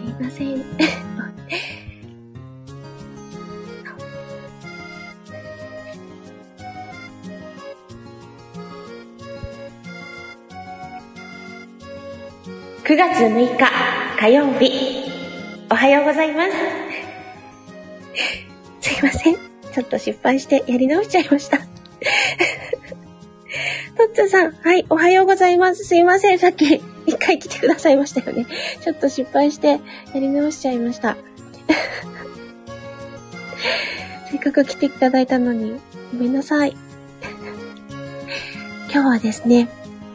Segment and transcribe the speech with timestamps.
[0.00, 0.64] すいません。
[12.82, 13.70] 9月6日
[14.18, 15.04] 火曜日、
[15.70, 16.52] おはようございます。
[18.80, 19.34] すいません。
[19.34, 21.58] ちょっと失敗してやり直しちゃいました。
[21.58, 21.68] とっ
[24.14, 25.84] つーさん、はい、おはようございます。
[25.84, 26.38] すいません。
[26.38, 26.80] さっき
[27.10, 28.46] 一回来てくださいましたよね。
[28.80, 29.80] ちょっと失敗してや
[30.14, 31.16] り直しちゃいました。
[34.30, 35.80] せっかく来ていただいたのに、
[36.12, 36.76] ごめんなさい。
[38.92, 39.68] 今日はですね、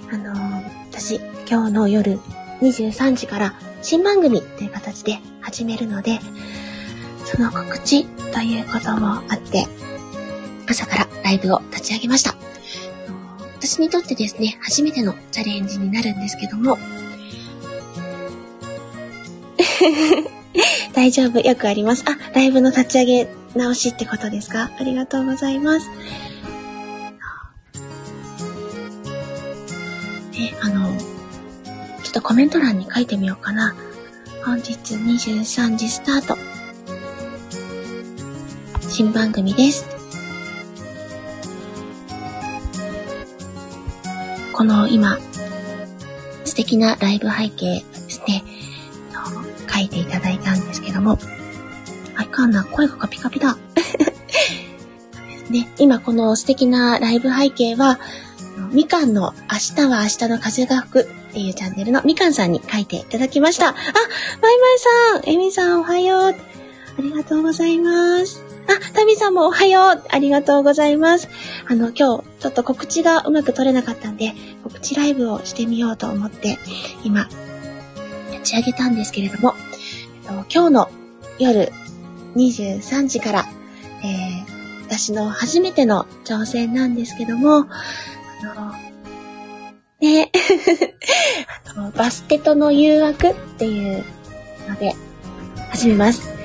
[0.09, 1.19] あのー、私、
[1.49, 2.17] 今日の夜
[2.61, 6.21] 23時から新番組という形で始めるので、
[7.25, 9.67] その告知ということもあって、
[10.67, 12.34] 朝からライブを立ち上げました。
[13.65, 16.77] 私にとってですね、初めてのチャレンジになるんですけども、
[20.93, 22.05] 大丈夫、よくあります。
[22.07, 24.69] あ、ライブの立ち上げ直しってことですか？
[24.79, 25.89] ありがとうございます。
[30.31, 30.95] で、あの、
[32.03, 33.75] ちょっとコメント欄に書いてみようかな。
[34.45, 36.37] 本日23時スタート。
[38.87, 39.94] 新番組です。
[44.55, 45.19] この今、
[46.45, 48.41] 素敵なライブ背景ですね、
[49.69, 51.19] 書いていただいたんですけども、
[52.15, 53.57] あいかんな、声がカピカピだ。
[55.51, 57.99] ね、今この素敵なライブ背景は、
[58.71, 63.67] みかんの明日は明日の風が吹くっていうチャンネルのみかんさんに書いていただきました。
[63.67, 63.83] あ、まい
[64.41, 66.35] まいさん、えみさんおはよう。
[66.97, 68.41] ありがとうございます。
[68.67, 71.27] あ、タミさんもおはようありがとうございます。
[71.67, 76.59] あの、今日、ちょっと告知がうまく取れなかったんで、告知ライブをしてみようと思って、
[77.03, 77.27] 今、
[78.29, 79.55] 立ち上げたんですけれども、
[80.21, 80.89] えっと、今日の
[81.39, 81.71] 夜
[82.35, 83.45] 23時から、
[84.03, 87.63] えー、私の初めての挑戦なんですけども、あ
[88.53, 88.73] の、
[89.99, 90.31] ね、
[91.75, 94.03] あのバステトの誘惑っていう
[94.69, 94.93] ので、
[95.71, 96.35] 始めます。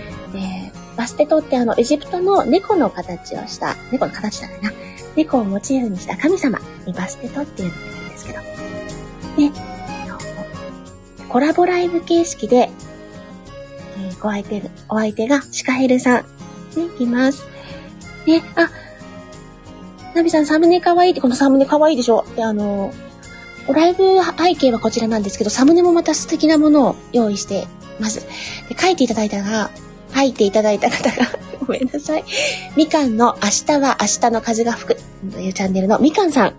[1.00, 4.70] バステトってあの、エジプトの猫の形をした、猫の形だな。
[5.16, 8.38] 猫をモチーフにした神様にバステトっていうのがいるんですけど。
[8.40, 9.70] で、
[11.28, 12.70] コラボライブ形式で、
[13.98, 16.24] えー、ご相手、お相手がシカヘルさん。
[16.76, 17.44] ね、いきます。
[18.26, 18.70] ね、あ、
[20.14, 22.92] ナビさんサムネかわいって、このサムネかわいでしょで、あの、
[23.72, 27.66] ライブ背景はこちらなんですけど、サムネもまた素敵なものを用意して
[28.00, 28.26] ます。
[28.68, 29.70] で書いていただいたが、
[30.14, 31.26] 書いていただいた方が
[31.70, 32.24] めんなさい。
[32.76, 35.00] みかんの明日は明日の風が吹く
[35.32, 36.54] というチャンネルのみかんさん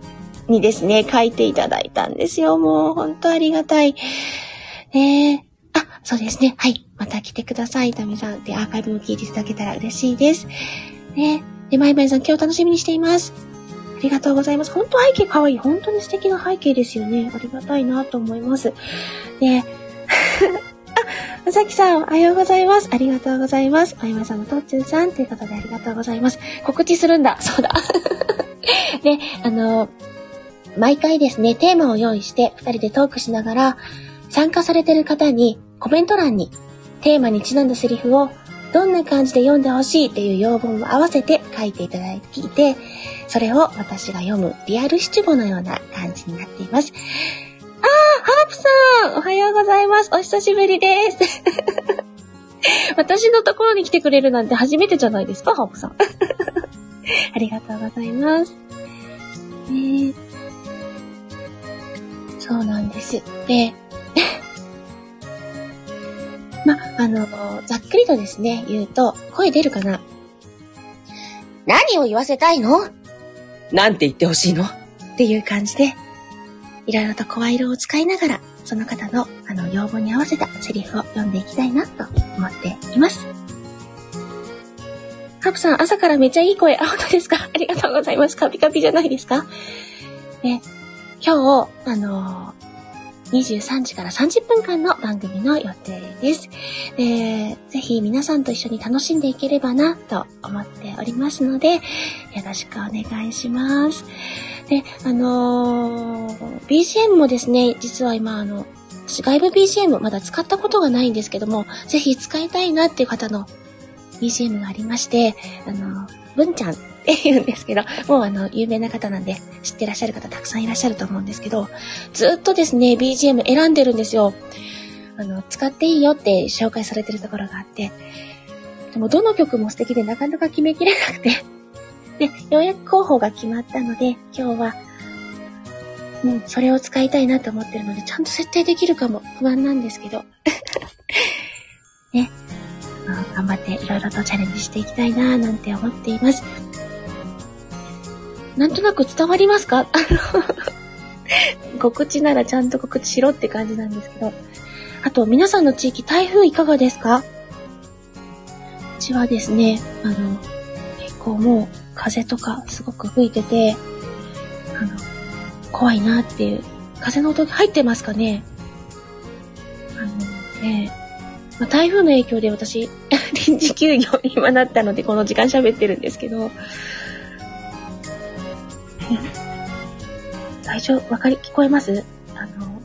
[0.47, 2.57] にですね、書いていただいたんですよ。
[2.57, 3.95] もう本当ありがたい。
[4.93, 6.55] ねえあ、そうですね。
[6.57, 6.85] はい。
[6.97, 7.93] また来てください。
[7.93, 8.43] タミさん。
[8.43, 10.47] で、アーカイブも聞いていただけたら嬉しいです。
[11.15, 13.33] ねで、まいまいさん今日楽しみにしています。
[13.97, 14.71] ありがとうございます。
[14.71, 15.57] 本当背景かわいい。
[15.57, 17.31] 本当に素敵な背景ですよね。
[17.33, 18.73] ありがたいなと思います。
[19.39, 19.63] で、
[21.43, 22.89] まさきさん、おはようございます。
[22.91, 23.97] ありがとうございます。
[23.99, 26.37] まゆまさんのとっつーさんということでありがとうございます。
[26.63, 27.41] 告知するんだ。
[27.41, 27.71] そうだ。
[29.01, 29.89] で、 あの、
[30.77, 33.77] 毎回ですね、テーマを用意して二人でトークしながら、
[34.29, 36.51] 参加されてる方にコメント欄に
[37.01, 38.29] テーマにちなんだセリフを
[38.71, 42.75] どんな感じで読んでほしいっていう要望も合わせて書いていただいて、
[43.27, 46.93] それを私が読むリアル七五のような感じになっています。
[48.51, 48.63] プさ
[49.11, 50.09] んおはようございます。
[50.13, 51.41] お久しぶりです。
[52.97, 55.95] 私のところに来てくれるなんて初めてじゃないですか、ハープさん。
[57.33, 58.51] ありがとうございます。
[59.69, 60.13] ね
[62.39, 63.21] そうなんです。
[63.47, 63.73] で、
[66.67, 67.25] ま、あの、
[67.65, 70.01] ざっくりとですね、言うと、声出るかな？
[71.65, 72.81] 何を言わせたいの？
[73.71, 74.65] なんて言ってほしいの？
[74.65, 74.67] っ
[75.15, 75.95] ていう感じで、
[76.91, 82.03] いろいろと声色を使いながら、その方のあの要望に合わせたセリフを読んでいきたいなと
[82.37, 83.25] 思っています。
[85.41, 86.75] ハープさん、朝からめっちゃいい声。
[86.75, 87.37] あ、本当ですか？
[87.53, 88.35] ありがとうございます。
[88.35, 89.45] カピカピじゃないですか？
[90.43, 90.61] ね、
[91.25, 91.35] 今
[91.65, 96.49] 日、あのー、23時から30分間の番組の予定です。
[96.97, 101.81] で、ぜひ皆さんと一緒に楽しんでいければなと思っておりますので、よ
[102.45, 104.03] ろしくお願いします。
[104.71, 108.65] で、あのー、BGM もですね、実は今、あの、
[109.05, 113.45] 外部 BGM まだ使ったことがないんですけども、ぜひ使いたいなっていう方の
[114.21, 115.35] BGM がありまして、
[115.67, 116.07] あの、
[116.37, 121.67] 文ちゃん って言うんですけど、もうあの、有名な方なんで、知ってらっしゃる方たくさんいらっしゃると思うんですけど、
[122.13, 124.33] ずっとですね、BGM 選んでるんですよ。
[125.17, 127.91] あの、使っていいよって紹介されてるところがあって、
[128.93, 131.43] でもどの曲も素敵でなかなか決めきれなくて
[132.21, 134.75] で、ようやく候補が決まったので、今日は、
[136.23, 140.23] もう、それを使いたいなと思ってるので、ちゃんと設定できるかも不安なんですけど。
[142.13, 142.29] ね。
[143.35, 146.43] 頑張っていろいろとチャレンジしていきたいなぁなんて思っています。
[148.55, 149.79] なんとなく伝わりますか？
[149.91, 149.97] あ
[151.73, 154.31] の告知ならちゃんと告知しろって感じなんですけど。
[155.03, 157.17] あと、皆さんの地域、台風いかがですか？
[157.17, 157.23] う
[158.99, 160.37] ちはですね、あの、
[160.99, 163.75] 結構もう風とかすごく吹いてて、
[164.79, 164.91] あの、
[165.71, 166.63] 怖いなっていう。
[167.01, 168.43] 風の音入ってますかね。
[169.97, 170.07] あの
[170.61, 170.91] ね、
[171.59, 172.89] まあ、台風の影響で私、
[173.47, 176.51] 臨時休業に今なったので、この時間喋ってるんですけど、
[180.63, 181.11] 大丈夫？
[181.11, 182.05] わかり、聞こえます？
[182.35, 182.81] あの、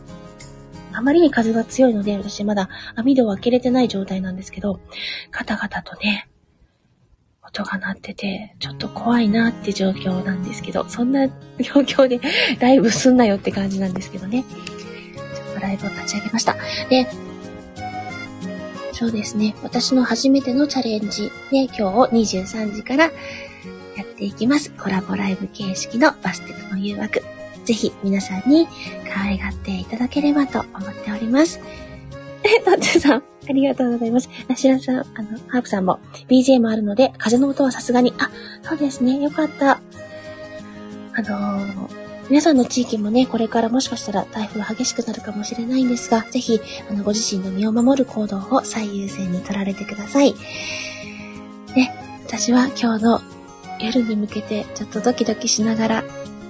[0.93, 4.81] あまりに風が強いので、私まだ網戸を開けれてない状態なんですけど、
[5.31, 6.29] ガタガタとね、
[7.62, 12.20] 音が鳴ってて、ちょっと怖いなって状況なんですけど、そんな状況で
[12.61, 14.44] ライブすんなよって感じなんですけどね。
[14.44, 16.56] ちょっとライブを立ち上げました。
[16.91, 17.06] で、
[18.93, 19.55] そうですね。
[19.62, 21.82] 私の初めてのチャレンジで、今日
[22.41, 24.70] 23時からやっていきます。
[24.70, 27.23] コラボライブ形式のバステとの誘惑。
[27.64, 28.69] ぜひ皆さんに
[29.12, 31.61] 可愛がっていただければと思っております。
[32.44, 34.28] え、トッツさん、ありがとうございます。
[34.48, 35.06] なしらさん、あの、
[35.48, 38.31] ハープさんも BGM あるので、風の音はさすがに、あ、
[38.62, 39.81] そうですね、よかった。
[41.14, 46.60] あのー、皆さんの地域もね、これからもしかしたら台風激しくなるかもしれないんですが、ぜひ、
[46.90, 50.34] あの、ご自身の身を守る行動を最優先に取られてください。
[51.76, 51.94] ね、
[52.26, 53.20] 私は今日の
[53.81, 56.04] 夜に向けてちょっとドキドキしながら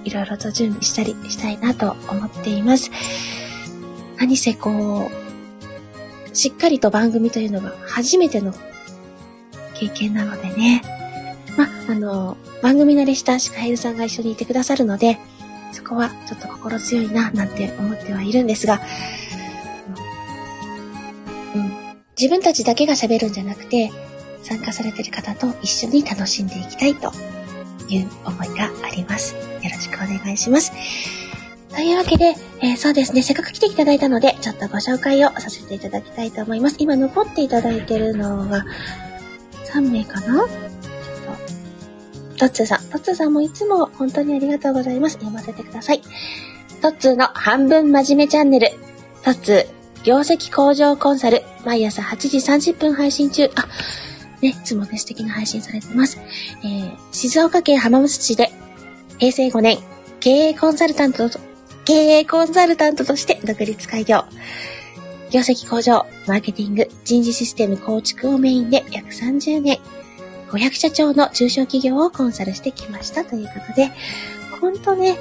[0.05, 2.91] いろいろと準備したりしたいなと思っています。
[4.19, 5.26] 何せこう、
[6.37, 8.53] しっかりと番組というのが初めての
[9.75, 10.83] 経験なのでね。
[11.57, 15.19] ま、あの、番組慣れしたシカヘルさんが一緒にいてくださるので、
[15.73, 18.83] そこはちょっと心強いな、なんて思ってはいるんですが、
[21.55, 21.73] うん、
[22.19, 23.91] 自分たちだけが喋るんじゃなくて、
[24.43, 27.13] 参加されてる方と一緒に楽しんでいきたいと
[27.89, 29.35] いう思いがあります。
[29.35, 30.71] よろしくお願いします。
[31.71, 36.77] というわけで、えー、そうですね、せっかく来ていただいたので、ちょっとご紹介をさせていただきたいと思います。
[36.79, 38.65] 今残っていただいてるのが、
[39.67, 40.27] 3名かな？
[40.27, 40.49] ちょっ
[42.35, 42.79] と、トッツーさん。
[42.85, 45.15] トッツーさんもいつも本当にありがとうございます。
[45.15, 46.03] 読ませてください。
[46.81, 48.71] トッツーの半分真面目チャンネル。
[49.23, 51.43] トッツー、業績向上コンサル。
[51.65, 52.39] 毎朝8時
[52.73, 53.51] 30分配信中。
[53.57, 53.67] あ、
[54.41, 56.19] ね、いつもね、素敵な配信されてます。
[56.63, 58.53] えー、静岡県浜松市で、
[59.19, 59.79] 平成5年、
[60.21, 61.41] 経営コンサルタントと、
[61.87, 64.25] 経営コンサルタントとして独立開業。
[65.31, 69.79] 業績向上、マーケティング、人事システム構築をメインで約30年、
[70.51, 73.93] 500社長の中小企業をコンサルしてきましたということで、
[74.61, 75.17] ほんとね、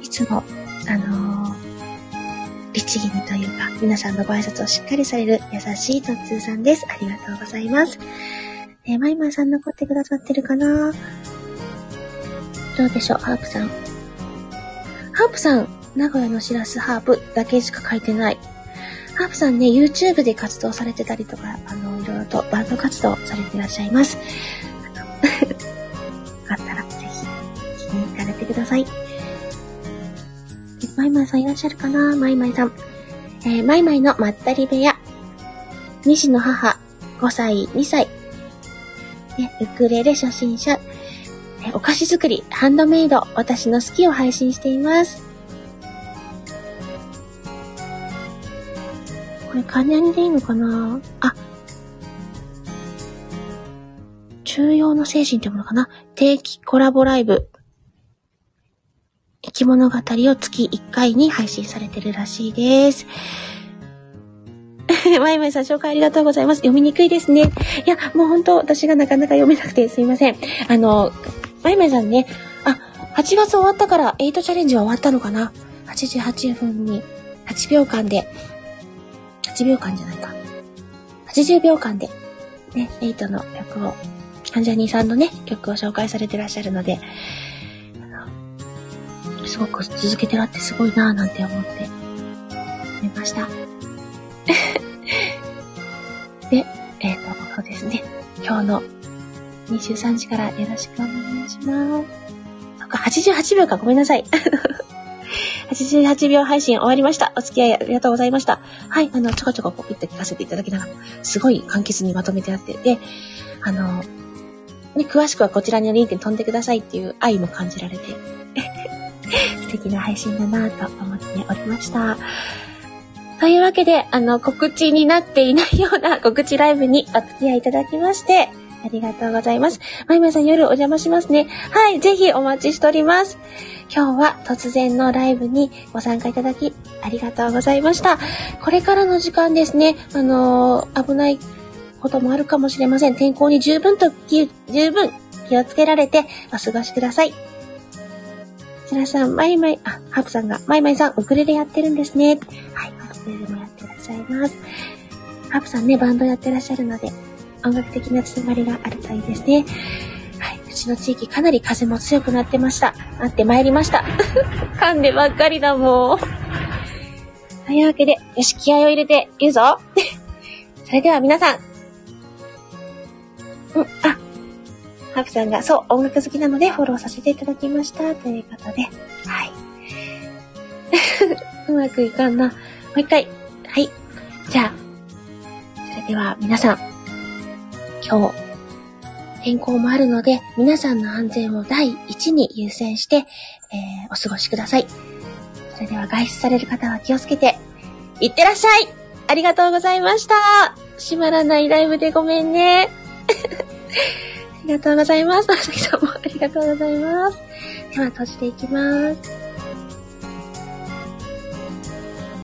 [0.00, 0.44] いつも、
[0.88, 6.86] あのー、律儀にというか、皆さんのご挨拶をしっかりされる優しいトッツーさんです。
[6.88, 7.98] ありがとうございます。
[8.84, 10.92] えー、マイマイさん残ってくださってるかな？
[12.76, 13.68] どうでしょう、ハープさん。
[15.12, 18.38] ハープさん、名古屋のしらすハープだけしか書いてない。
[19.16, 24.16] ハープさんね、YouTube で活動されてたりとか、あの、いろいろとバンド活動されてらっしゃいます。
[24.16, 24.22] よ
[26.46, 28.86] かったら、ぜひ、聞きに行かれてください。
[30.96, 32.14] マイマイさんいらっしゃるかな？
[32.14, 32.72] マイマイさん。
[33.42, 34.96] えー、マイマイのまったり部屋。
[36.04, 36.78] 西の母、
[37.20, 38.06] 5歳、2歳。
[39.36, 40.78] ね、ウクレレ初心者。
[41.66, 45.27] えお菓子作り、ハンドメイド、私の好きを配信しています。
[49.58, 51.00] れ、カニャニでいいのかな？
[51.20, 51.34] あ、
[54.44, 55.88] 中庸の精神ってものかな？
[56.14, 57.50] 定期コラボライブ。
[59.42, 63.06] 生き物語を月1回に配信されてるらしいです。
[65.20, 66.58] まいまいさん紹介ありがとうございます。
[66.58, 67.52] 読みにくいですね。
[67.86, 70.36] いや、もう本当私がなかなか読めなくてすいません。
[70.68, 71.12] あの、
[71.62, 72.26] まいまいさんね、
[72.64, 72.78] あ、
[73.16, 75.52] 8月終わったから8チャレンジは終わったのかな
[75.86, 77.02] ?88 分に
[77.46, 78.28] 8秒間で、
[79.58, 80.32] 8秒間じゃないか。
[81.28, 82.08] 80秒間で、
[82.74, 83.94] ね、8の曲を、
[84.52, 87.00] ハンジャニーさんのね、曲を紹介されてらっしゃるので、
[89.46, 91.88] すごく続けてらってすごいなぁなんて思って、
[93.02, 93.48] 思いました。
[96.50, 96.64] で、
[97.00, 98.04] えっ、ー、と、そうですね。
[98.44, 98.82] 今日の
[99.70, 102.08] 23時からよろしくお願いします。
[102.78, 104.24] そっか、88秒か、ごめんなさい。
[105.70, 107.32] 88秒配信終わりました。
[107.36, 108.60] お付き合いありがとうございました。
[108.88, 112.98] はい、あの、ちょこちょこポピッと聞かせていただきながら、すごい簡潔にまとめてあって、で、
[113.62, 114.02] あの、
[114.94, 118.04] ね、詳しくはこちらにリンクに飛んでくださいっていう愛も感じられて、
[119.62, 122.16] 素敵な配信だなと思っておりました。
[123.40, 128.48] というわけで、あの、告知になっていないような告知ライブにお付き合いいただきまして、
[128.84, 129.80] ありがとうございます。
[130.06, 131.48] まゆまゆさん夜お邪魔しますね。
[131.70, 133.38] はい、ぜひお待ちしております。
[133.94, 138.18] 今日は突然のライブにご参加いただき、ありがとうございました。
[138.62, 141.38] これからの時間ですね、あのー、危ない
[142.00, 143.16] こともあるかもしれません。
[143.16, 144.48] 天候に十分と、十
[144.90, 145.10] 分
[145.48, 147.34] 気をつけられてお過ごしください。
[148.86, 152.38] つらさん、まいまい、あ、ハープさんが、まいまいさん、ウクレレやってるんですね。
[152.74, 154.54] はい、ウクレレもやってらっしゃいます。
[155.50, 157.10] ハープさんね、バンドやってらっしゃるので、
[157.64, 159.64] 音楽的なつながりがあるといいですね。
[160.38, 162.94] はい、うちの地域かなり風も強くなってました。
[163.18, 164.04] 待ってまいりました。
[164.78, 166.18] 噛んでばっかりだもん。
[167.66, 169.78] というわけで、よし、気合を入れて言うぞ。
[170.86, 171.58] それでは皆さん、
[173.74, 173.86] うん、あ、
[175.14, 178.14] ハープさんが、そう、音楽好きなのでフォローさせていただきました。
[178.14, 178.84] ということで、
[179.26, 179.52] はい。
[181.68, 182.46] うまくいかんな。
[182.46, 182.52] も
[182.96, 183.28] う一回。
[183.66, 183.90] はい。
[184.48, 184.72] じゃあ、
[185.90, 186.78] それでは皆さん、
[188.10, 188.34] 今日、
[189.44, 193.26] 天候もあるので、皆さんの安全を第一に優先して、えー、
[194.10, 194.86] お過ごしください。
[195.74, 197.56] それでは外出される方は気をつけて、
[198.20, 198.88] いってらっしゃい
[199.28, 200.34] ありがとうございました
[200.96, 202.88] 閉まらないライブでごめんね。
[204.64, 205.48] ありがとうございます。
[205.48, 207.38] まさきさんもありがとうございます。
[207.94, 209.37] では閉じていきます。